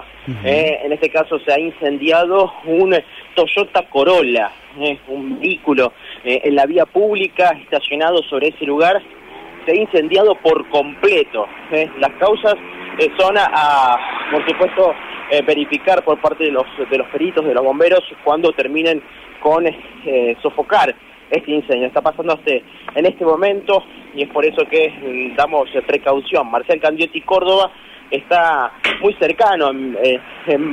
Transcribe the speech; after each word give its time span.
Córdoba. 0.00 0.04
Eh, 0.44 0.80
en 0.84 0.92
este 0.92 1.10
caso 1.10 1.38
se 1.40 1.52
ha 1.52 1.58
incendiado 1.58 2.52
un 2.64 2.94
Toyota 3.34 3.82
Corolla, 3.88 4.50
eh, 4.78 4.98
un 5.08 5.40
vehículo 5.40 5.92
en 6.24 6.54
la 6.54 6.66
vía 6.66 6.86
pública 6.86 7.56
estacionado 7.62 8.22
sobre 8.24 8.48
ese 8.48 8.64
lugar. 8.64 9.00
Se 9.64 9.72
ha 9.72 9.76
incendiado 9.76 10.34
por 10.36 10.68
completo. 10.68 11.46
Las 11.98 12.12
causas 12.18 12.54
son 13.18 13.36
a, 13.36 13.98
por 14.30 14.48
supuesto, 14.48 14.94
verificar 15.44 16.04
por 16.04 16.20
parte 16.20 16.44
de 16.44 16.52
los, 16.52 16.64
de 16.88 16.98
los 16.98 17.08
peritos, 17.08 17.44
de 17.44 17.54
los 17.54 17.64
bomberos, 17.64 18.02
cuando 18.22 18.52
terminen 18.52 19.02
con 19.40 19.64
sofocar 20.42 20.94
este 21.30 21.50
incendio. 21.50 21.86
Está 21.86 22.02
pasando 22.02 22.34
este, 22.34 22.62
en 22.94 23.06
este 23.06 23.24
momento 23.24 23.82
y 24.14 24.22
es 24.22 24.28
por 24.30 24.44
eso 24.44 24.64
que 24.66 24.90
mm, 24.90 25.36
damos 25.36 25.68
precaución. 25.86 26.50
Marcial 26.50 26.80
Candiotti 26.80 27.20
Córdoba 27.22 27.70
está 28.10 28.72
muy 29.00 29.14
cercano, 29.14 29.70
en, 29.70 29.96
eh, 30.02 30.20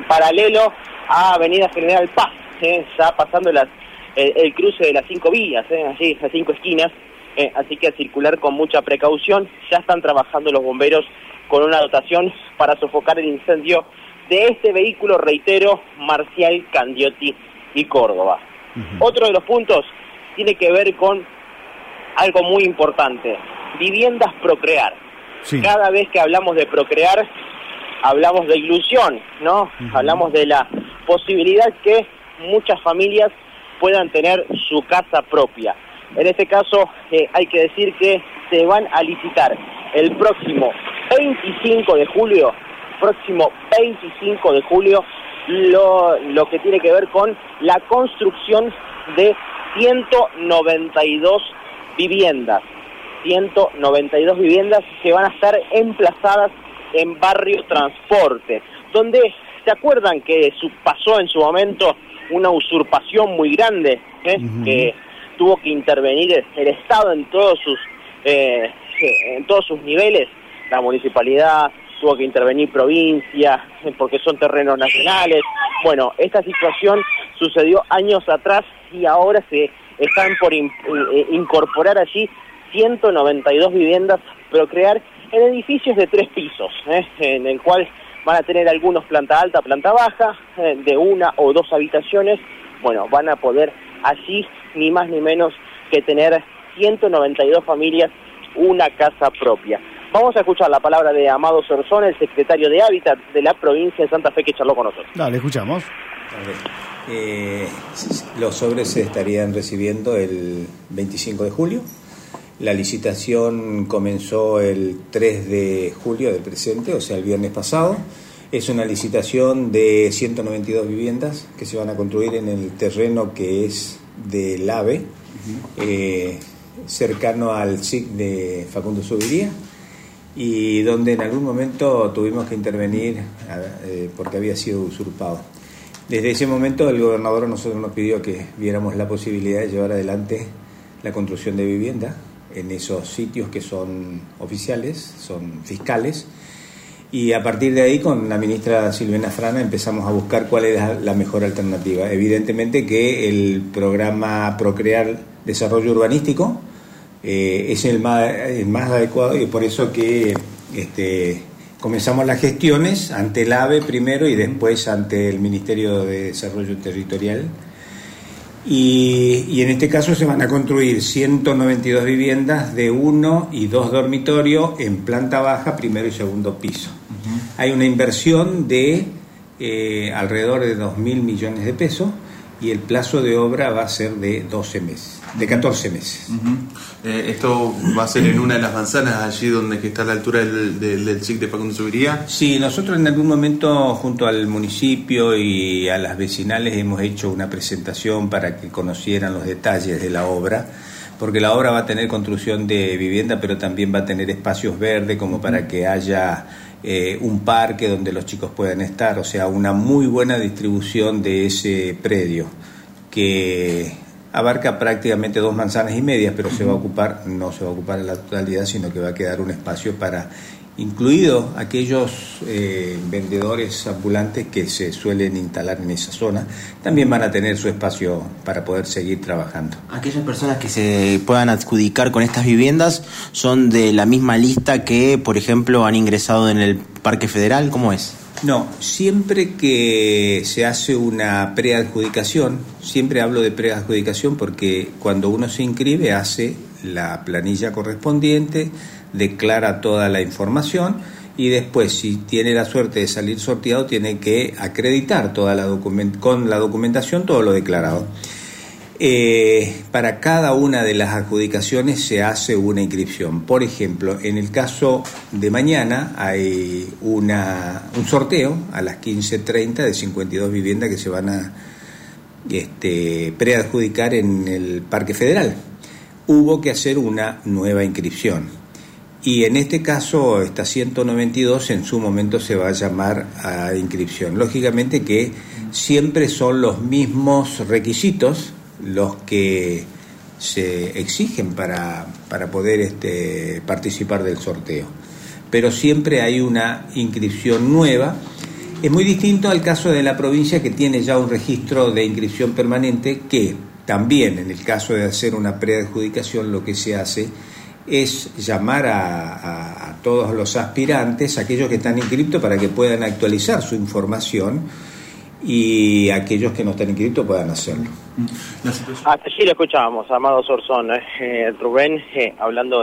paralelo 0.07 0.71
a 1.07 1.33
Avenida 1.33 1.69
General 1.69 2.07
Paz, 2.09 2.31
eh, 2.61 2.85
está 2.91 3.15
pasando 3.15 3.51
las, 3.51 3.67
el, 4.15 4.53
cruce 4.53 4.85
de 4.85 4.93
las 4.93 5.05
cinco 5.07 5.31
vías, 5.31 5.65
eh, 5.69 5.85
allí, 5.85 6.17
las 6.21 6.31
cinco 6.31 6.51
esquinas, 6.53 6.91
eh, 7.35 7.51
así 7.55 7.77
que 7.77 7.87
a 7.87 7.91
circular 7.93 8.39
con 8.39 8.53
mucha 8.53 8.81
precaución. 8.81 9.49
Ya 9.71 9.77
están 9.77 10.01
trabajando 10.01 10.51
los 10.51 10.63
bomberos 10.63 11.05
con 11.47 11.63
una 11.63 11.79
dotación 11.79 12.31
para 12.57 12.79
sofocar 12.79 13.19
el 13.19 13.25
incendio 13.25 13.85
de 14.29 14.45
este 14.47 14.71
vehículo, 14.71 15.17
reitero, 15.17 15.81
Marcial 15.97 16.65
Candiotti 16.71 17.35
y 17.73 17.85
Córdoba. 17.85 18.39
Otro 18.99 19.27
de 19.27 19.33
los 19.33 19.43
puntos 19.43 19.85
tiene 20.35 20.55
que 20.55 20.71
ver 20.71 20.95
con 20.95 21.25
algo 22.15 22.43
muy 22.43 22.63
importante, 22.63 23.37
viviendas 23.79 24.33
procrear. 24.41 24.93
Cada 25.61 25.89
vez 25.89 26.07
que 26.09 26.19
hablamos 26.19 26.55
de 26.55 26.65
procrear, 26.65 27.27
hablamos 28.01 28.47
de 28.47 28.57
ilusión, 28.57 29.19
¿no? 29.41 29.69
Hablamos 29.93 30.31
de 30.31 30.45
la 30.45 30.67
posibilidad 31.05 31.73
que 31.83 32.07
muchas 32.39 32.81
familias 32.81 33.29
puedan 33.79 34.09
tener 34.09 34.45
su 34.69 34.81
casa 34.83 35.21
propia. 35.23 35.75
En 36.15 36.27
este 36.27 36.45
caso, 36.45 36.89
eh, 37.11 37.27
hay 37.33 37.47
que 37.47 37.61
decir 37.61 37.93
que 37.95 38.23
se 38.49 38.65
van 38.65 38.87
a 38.93 39.03
licitar 39.03 39.57
el 39.93 40.15
próximo 40.15 40.71
25 41.17 41.95
de 41.95 42.05
julio, 42.05 42.53
próximo 42.99 43.51
25 43.77 44.53
de 44.53 44.61
julio, 44.63 45.03
lo, 45.47 46.17
lo 46.19 46.49
que 46.49 46.59
tiene 46.59 46.79
que 46.79 46.91
ver 46.91 47.09
con 47.09 47.37
la 47.61 47.79
construcción 47.87 48.73
de 49.17 49.35
192 49.77 51.41
viviendas. 51.97 52.61
192 53.23 54.37
viviendas 54.37 54.81
que 55.01 55.13
van 55.13 55.25
a 55.25 55.33
estar 55.33 55.57
emplazadas 55.71 56.51
en 56.93 57.19
barrio 57.19 57.63
transporte, 57.63 58.61
donde 58.91 59.33
se 59.63 59.71
acuerdan 59.71 60.21
que 60.21 60.53
su, 60.59 60.69
pasó 60.83 61.19
en 61.19 61.27
su 61.27 61.39
momento 61.39 61.95
una 62.31 62.49
usurpación 62.49 63.35
muy 63.35 63.55
grande, 63.55 63.99
¿eh? 64.25 64.37
que 64.63 64.93
tuvo 65.37 65.57
que 65.57 65.69
intervenir 65.69 66.45
el 66.55 66.67
Estado 66.67 67.13
en 67.13 67.25
todos 67.25 67.59
sus 67.59 67.79
eh, 68.25 68.71
en 69.35 69.45
todos 69.45 69.65
sus 69.65 69.81
niveles, 69.81 70.27
la 70.69 70.81
municipalidad 70.81 71.71
tuvo 71.99 72.15
que 72.15 72.23
intervenir 72.23 72.69
provincia, 72.71 73.63
porque 73.97 74.19
son 74.19 74.37
terrenos 74.37 74.77
nacionales. 74.77 75.41
Bueno, 75.83 76.13
esta 76.17 76.41
situación 76.43 77.01
sucedió 77.39 77.83
años 77.89 78.27
atrás 78.27 78.63
y 78.93 79.05
ahora 79.05 79.43
se 79.49 79.69
están 79.97 80.31
por 80.39 80.53
eh, 80.53 80.69
incorporar 81.31 81.97
allí 81.97 82.29
192 82.71 83.73
viviendas, 83.73 84.19
pero 84.51 84.67
crear 84.67 85.01
en 85.31 85.41
edificios 85.53 85.95
de 85.95 86.07
tres 86.07 86.29
pisos, 86.29 86.71
¿eh? 86.87 87.05
en 87.19 87.47
el 87.47 87.61
cual 87.61 87.87
van 88.25 88.37
a 88.37 88.43
tener 88.43 88.67
algunos 88.69 89.03
planta 89.05 89.39
alta, 89.41 89.61
planta 89.61 89.91
baja, 89.91 90.37
eh, 90.57 90.77
de 90.85 90.97
una 90.97 91.33
o 91.37 91.53
dos 91.53 91.71
habitaciones. 91.71 92.39
Bueno, 92.81 93.07
van 93.09 93.29
a 93.29 93.35
poder 93.35 93.71
allí 94.03 94.47
ni 94.75 94.91
más 94.91 95.09
ni 95.09 95.21
menos 95.21 95.53
que 95.91 96.01
tener 96.01 96.43
192 96.77 97.63
familias 97.65 98.09
una 98.55 98.89
casa 98.91 99.31
propia. 99.31 99.79
Vamos 100.13 100.35
a 100.35 100.41
escuchar 100.41 100.69
la 100.69 100.79
palabra 100.79 101.11
de 101.11 101.27
Amado 101.27 101.63
Sorzón, 101.63 102.03
el 102.03 102.15
secretario 102.19 102.69
de 102.69 102.83
Hábitat 102.83 103.17
de 103.33 103.41
la 103.41 103.55
provincia 103.55 104.05
de 104.05 104.09
Santa 104.11 104.31
Fe, 104.31 104.43
que 104.43 104.53
charló 104.53 104.75
con 104.75 104.85
nosotros. 104.85 105.07
Dale, 105.15 105.37
escuchamos. 105.37 105.83
Eh, 107.09 107.67
los 108.39 108.53
sobres 108.53 108.89
se 108.89 109.01
estarían 109.01 109.55
recibiendo 109.55 110.15
el 110.15 110.67
25 110.91 111.45
de 111.45 111.49
julio. 111.49 111.81
La 112.59 112.75
licitación 112.75 113.87
comenzó 113.87 114.61
el 114.61 114.99
3 115.09 115.49
de 115.49 115.93
julio 116.03 116.31
del 116.31 116.43
presente, 116.43 116.93
o 116.93 117.01
sea, 117.01 117.17
el 117.17 117.23
viernes 117.23 117.49
pasado. 117.49 117.97
Es 118.51 118.69
una 118.69 118.85
licitación 118.85 119.71
de 119.71 120.11
192 120.11 120.87
viviendas 120.87 121.47
que 121.57 121.65
se 121.65 121.75
van 121.75 121.89
a 121.89 121.95
construir 121.95 122.35
en 122.35 122.49
el 122.49 122.69
terreno 122.77 123.33
que 123.33 123.65
es 123.65 123.99
del 124.29 124.69
AVE, 124.69 125.01
eh, 125.77 126.39
cercano 126.85 127.51
al 127.51 127.83
SIC 127.83 128.09
de 128.09 128.67
Facundo 128.71 129.01
Subiría, 129.01 129.49
y 130.35 130.81
donde 130.81 131.13
en 131.13 131.21
algún 131.21 131.43
momento 131.43 132.11
tuvimos 132.11 132.47
que 132.47 132.55
intervenir 132.55 133.21
eh, 133.85 134.09
porque 134.15 134.37
había 134.37 134.55
sido 134.55 134.81
usurpado. 134.81 135.39
Desde 136.09 136.31
ese 136.31 136.47
momento 136.47 136.89
el 136.89 136.99
gobernador 136.99 137.47
nosotros 137.47 137.81
nos 137.81 137.91
pidió 137.91 138.21
que 138.21 138.47
viéramos 138.57 138.95
la 138.95 139.07
posibilidad 139.07 139.61
de 139.61 139.69
llevar 139.69 139.91
adelante 139.91 140.47
la 141.03 141.11
construcción 141.11 141.55
de 141.55 141.65
vivienda 141.65 142.15
en 142.53 142.71
esos 142.71 143.07
sitios 143.07 143.49
que 143.49 143.61
son 143.61 144.21
oficiales, 144.39 145.13
son 145.19 145.61
fiscales, 145.63 146.27
y 147.11 147.33
a 147.33 147.43
partir 147.43 147.75
de 147.75 147.83
ahí 147.83 147.99
con 147.99 148.27
la 148.27 148.39
ministra 148.39 148.91
Silvina 148.91 149.29
Frana 149.29 149.61
empezamos 149.61 150.07
a 150.07 150.11
buscar 150.11 150.47
cuál 150.49 150.65
era 150.65 150.99
la 150.99 151.13
mejor 151.13 151.43
alternativa. 151.43 152.11
Evidentemente 152.11 152.87
que 152.87 153.29
el 153.29 153.61
programa 153.71 154.57
Procrear 154.57 155.19
Desarrollo 155.45 155.91
Urbanístico 155.91 156.59
eh, 157.23 157.67
es 157.69 157.85
el 157.85 157.99
más, 157.99 158.29
el 158.31 158.65
más 158.65 158.89
adecuado 158.91 159.37
y 159.37 159.45
por 159.45 159.63
eso 159.63 159.91
que 159.91 160.33
este, 160.75 161.41
comenzamos 161.79 162.25
las 162.25 162.41
gestiones 162.41 163.11
ante 163.11 163.43
el 163.43 163.53
AVE 163.53 163.81
primero 163.81 164.27
y 164.27 164.35
después 164.35 164.87
ante 164.87 165.29
el 165.29 165.39
Ministerio 165.39 166.03
de 166.03 166.23
Desarrollo 166.25 166.77
Territorial. 166.77 167.45
Y, 168.65 169.61
en 169.61 169.69
este 169.69 169.89
caso 169.89 170.15
se 170.15 170.25
van 170.25 170.41
a 170.41 170.47
construir 170.47 171.01
192 171.01 172.05
viviendas 172.05 172.73
de 172.73 172.89
uno 172.89 173.49
y 173.51 173.67
dos 173.67 173.91
dormitorios 173.91 174.79
en 174.79 174.97
planta 174.99 175.41
baja, 175.41 175.75
primero 175.75 176.07
y 176.07 176.11
segundo 176.11 176.57
piso. 176.57 176.89
Hay 177.57 177.71
una 177.71 177.85
inversión 177.85 178.67
de 178.67 179.05
eh, 179.59 180.13
alrededor 180.13 180.61
de 180.61 180.75
2 180.75 180.97
mil 180.97 181.21
millones 181.21 181.65
de 181.65 181.73
pesos 181.73 182.09
y 182.61 182.71
el 182.71 182.79
plazo 182.79 183.21
de 183.21 183.37
obra 183.37 183.71
va 183.71 183.83
a 183.83 183.89
ser 183.89 184.15
de 184.15 184.45
12 184.49 184.81
meses, 184.81 185.19
de 185.37 185.47
14 185.47 185.89
meses. 185.89 186.27
Eh, 187.03 187.31
¿Esto 187.31 187.75
va 187.97 188.03
a 188.03 188.07
ser 188.07 188.25
en 188.25 188.39
una 188.39 188.55
de 188.55 188.61
las 188.61 188.73
manzanas, 188.73 189.15
allí 189.15 189.49
donde 189.49 189.85
está 189.85 190.03
a 190.03 190.05
la 190.05 190.13
altura 190.13 190.39
del, 190.39 190.79
del, 190.79 191.05
del 191.05 191.23
SIC 191.23 191.39
de 191.39 191.47
Facundo 191.47 191.73
Subiría? 191.73 192.25
Sí, 192.27 192.59
nosotros 192.59 192.97
en 192.97 193.07
algún 193.07 193.27
momento, 193.27 193.95
junto 193.95 194.25
al 194.27 194.47
municipio 194.47 195.35
y 195.35 195.89
a 195.89 195.97
las 195.97 196.17
vecinales, 196.17 196.77
hemos 196.77 197.01
hecho 197.01 197.29
una 197.29 197.49
presentación 197.49 198.29
para 198.29 198.57
que 198.57 198.69
conocieran 198.69 199.33
los 199.33 199.45
detalles 199.45 200.01
de 200.01 200.09
la 200.09 200.25
obra 200.25 200.67
porque 201.23 201.39
la 201.39 201.53
obra 201.53 201.71
va 201.71 201.77
a 201.77 201.85
tener 201.85 202.09
construcción 202.09 202.67
de 202.67 202.97
vivienda, 202.97 203.39
pero 203.39 203.57
también 203.57 203.95
va 203.95 203.99
a 203.99 204.05
tener 204.05 204.29
espacios 204.29 204.77
verdes 204.77 205.15
como 205.15 205.39
para 205.39 205.69
que 205.69 205.87
haya 205.87 206.47
eh, 206.83 207.17
un 207.21 207.45
parque 207.45 207.87
donde 207.87 208.11
los 208.11 208.25
chicos 208.25 208.51
puedan 208.53 208.81
estar, 208.81 209.17
o 209.17 209.23
sea, 209.23 209.47
una 209.47 209.71
muy 209.71 210.05
buena 210.05 210.37
distribución 210.37 211.21
de 211.21 211.45
ese 211.45 211.97
predio 212.03 212.47
que 213.09 213.93
abarca 214.33 214.77
prácticamente 214.77 215.39
dos 215.39 215.55
manzanas 215.55 215.95
y 215.95 216.01
medias, 216.01 216.33
pero 216.35 216.49
se 216.49 216.65
va 216.65 216.73
a 216.73 216.75
ocupar, 216.75 217.25
no 217.25 217.53
se 217.53 217.63
va 217.63 217.69
a 217.69 217.73
ocupar 217.73 217.99
en 217.99 218.07
la 218.07 218.15
totalidad, 218.15 218.65
sino 218.65 218.91
que 218.91 218.99
va 218.99 219.07
a 219.07 219.13
quedar 219.13 219.39
un 219.39 219.49
espacio 219.49 219.95
para 219.95 220.29
incluidos 220.77 221.45
aquellos 221.55 222.39
eh, 222.47 222.97
vendedores 223.09 223.85
ambulantes 223.87 224.47
que 224.47 224.67
se 224.67 224.91
suelen 224.91 225.37
instalar 225.37 225.79
en 225.81 225.91
esa 225.91 226.11
zona, 226.11 226.47
también 226.81 227.09
van 227.09 227.21
a 227.21 227.31
tener 227.31 227.57
su 227.57 227.69
espacio 227.69 228.23
para 228.43 228.65
poder 228.65 228.85
seguir 228.85 229.21
trabajando. 229.21 229.77
Aquellas 229.91 230.23
personas 230.23 230.57
que 230.57 230.69
se 230.69 231.21
puedan 231.25 231.49
adjudicar 231.49 232.11
con 232.11 232.23
estas 232.23 232.45
viviendas 232.45 233.03
son 233.31 233.69
de 233.69 233.93
la 233.93 234.05
misma 234.05 234.37
lista 234.37 234.83
que, 234.83 235.17
por 235.17 235.37
ejemplo, 235.37 235.85
han 235.85 235.95
ingresado 235.95 236.49
en 236.49 236.57
el 236.57 236.77
Parque 236.77 237.27
Federal, 237.27 237.69
¿cómo 237.69 237.93
es? 237.93 238.15
No, 238.43 238.67
siempre 238.79 239.53
que 239.53 240.41
se 240.43 240.65
hace 240.65 240.97
una 240.97 241.53
preadjudicación, 241.55 242.59
siempre 242.81 243.21
hablo 243.21 243.39
de 243.39 243.51
preadjudicación 243.51 244.35
porque 244.35 244.89
cuando 244.99 245.29
uno 245.29 245.47
se 245.47 245.63
inscribe 245.63 246.11
hace 246.11 246.53
la 246.83 247.23
planilla 247.23 247.71
correspondiente, 247.71 248.69
declara 249.13 249.79
toda 249.79 250.09
la 250.09 250.19
información 250.19 250.97
y 251.37 251.47
después, 251.49 251.93
si 251.93 252.17
tiene 252.17 252.53
la 252.53 252.65
suerte 252.65 252.99
de 252.99 253.07
salir 253.07 253.39
sorteado, 253.39 253.85
tiene 253.85 254.19
que 254.19 254.53
acreditar 254.59 255.31
toda 255.31 255.55
la 255.55 255.65
con 256.19 256.49
la 256.49 256.57
documentación 256.57 257.25
todo 257.25 257.41
lo 257.43 257.53
declarado. 257.53 258.07
Eh, 259.05 259.83
para 259.91 260.21
cada 260.21 260.53
una 260.53 260.81
de 260.81 260.93
las 260.93 261.13
adjudicaciones 261.13 262.05
se 262.05 262.23
hace 262.23 262.55
una 262.55 262.81
inscripción. 262.81 263.41
Por 263.41 263.61
ejemplo, 263.61 264.17
en 264.21 264.37
el 264.37 264.49
caso 264.49 265.03
de 265.33 265.51
mañana 265.51 266.13
hay 266.15 266.87
una, 267.01 267.89
un 267.97 268.07
sorteo 268.07 268.57
a 268.71 268.81
las 268.81 269.01
15.30 269.01 269.83
de 269.83 269.93
52 269.93 270.49
viviendas 270.49 270.89
que 270.89 270.97
se 270.97 271.09
van 271.09 271.27
a 271.27 271.53
este, 272.49 273.33
preadjudicar 273.37 274.13
en 274.13 274.47
el 274.47 274.81
Parque 274.83 275.13
Federal. 275.13 275.53
Hubo 276.27 276.61
que 276.61 276.71
hacer 276.71 276.97
una 276.97 277.41
nueva 277.43 277.83
inscripción. 277.83 278.47
Y 279.21 279.43
en 279.43 279.57
este 279.57 279.81
caso, 279.81 280.41
esta 280.41 280.63
192 280.63 281.71
en 281.71 281.83
su 281.83 281.99
momento 281.99 282.39
se 282.39 282.55
va 282.55 282.69
a 282.69 282.71
llamar 282.71 283.27
a 283.43 283.75
inscripción. 283.75 284.39
Lógicamente 284.39 285.01
que 285.01 285.33
siempre 285.71 286.29
son 286.29 286.61
los 286.61 286.81
mismos 286.81 287.67
requisitos 287.67 288.53
los 288.81 289.15
que 289.25 289.85
se 290.39 290.99
exigen 290.99 291.53
para, 291.53 292.05
para 292.29 292.51
poder 292.51 292.81
este, 292.81 293.61
participar 293.65 294.23
del 294.23 294.37
sorteo. 294.37 294.85
Pero 295.49 295.71
siempre 295.71 296.21
hay 296.21 296.41
una 296.41 296.87
inscripción 296.95 297.71
nueva. 297.71 298.15
Es 298.81 298.91
muy 298.91 299.03
distinto 299.03 299.49
al 299.49 299.61
caso 299.61 299.91
de 299.91 300.03
la 300.03 300.17
provincia 300.17 300.61
que 300.61 300.71
tiene 300.71 301.01
ya 301.01 301.17
un 301.17 301.29
registro 301.29 301.91
de 301.91 302.03
inscripción 302.03 302.51
permanente 302.51 303.21
que 303.29 303.55
también 303.85 304.39
en 304.39 304.51
el 304.51 304.63
caso 304.63 304.93
de 304.93 305.03
hacer 305.03 305.35
una 305.35 305.59
preadjudicación 305.59 306.51
lo 306.51 306.63
que 306.63 306.75
se 306.75 306.95
hace 306.95 307.29
es 307.85 308.29
llamar 308.37 308.87
a, 308.87 309.89
a, 309.89 310.01
todos 310.01 310.33
los 310.33 310.55
aspirantes, 310.55 311.37
aquellos 311.37 311.69
que 311.69 311.75
están 311.75 311.97
inscritos, 311.97 312.41
para 312.41 312.57
que 312.57 312.69
puedan 312.69 313.03
actualizar 313.03 313.61
su 313.61 313.75
información 313.75 314.61
y 315.45 316.09
aquellos 316.09 316.53
que 316.53 316.63
no 316.63 316.71
están 316.71 316.89
inscritos 316.89 317.25
puedan 317.25 317.49
hacerlo. 317.49 317.89
Hasta 318.63 319.25
allí 319.25 319.45
lo 319.45 319.51
escuchábamos, 319.51 320.09
Amado 320.11 320.43
Sorzón, 320.43 320.91
eh, 321.19 321.51
Rubén, 321.59 322.03
eh, 322.15 322.33
hablando 322.39 322.79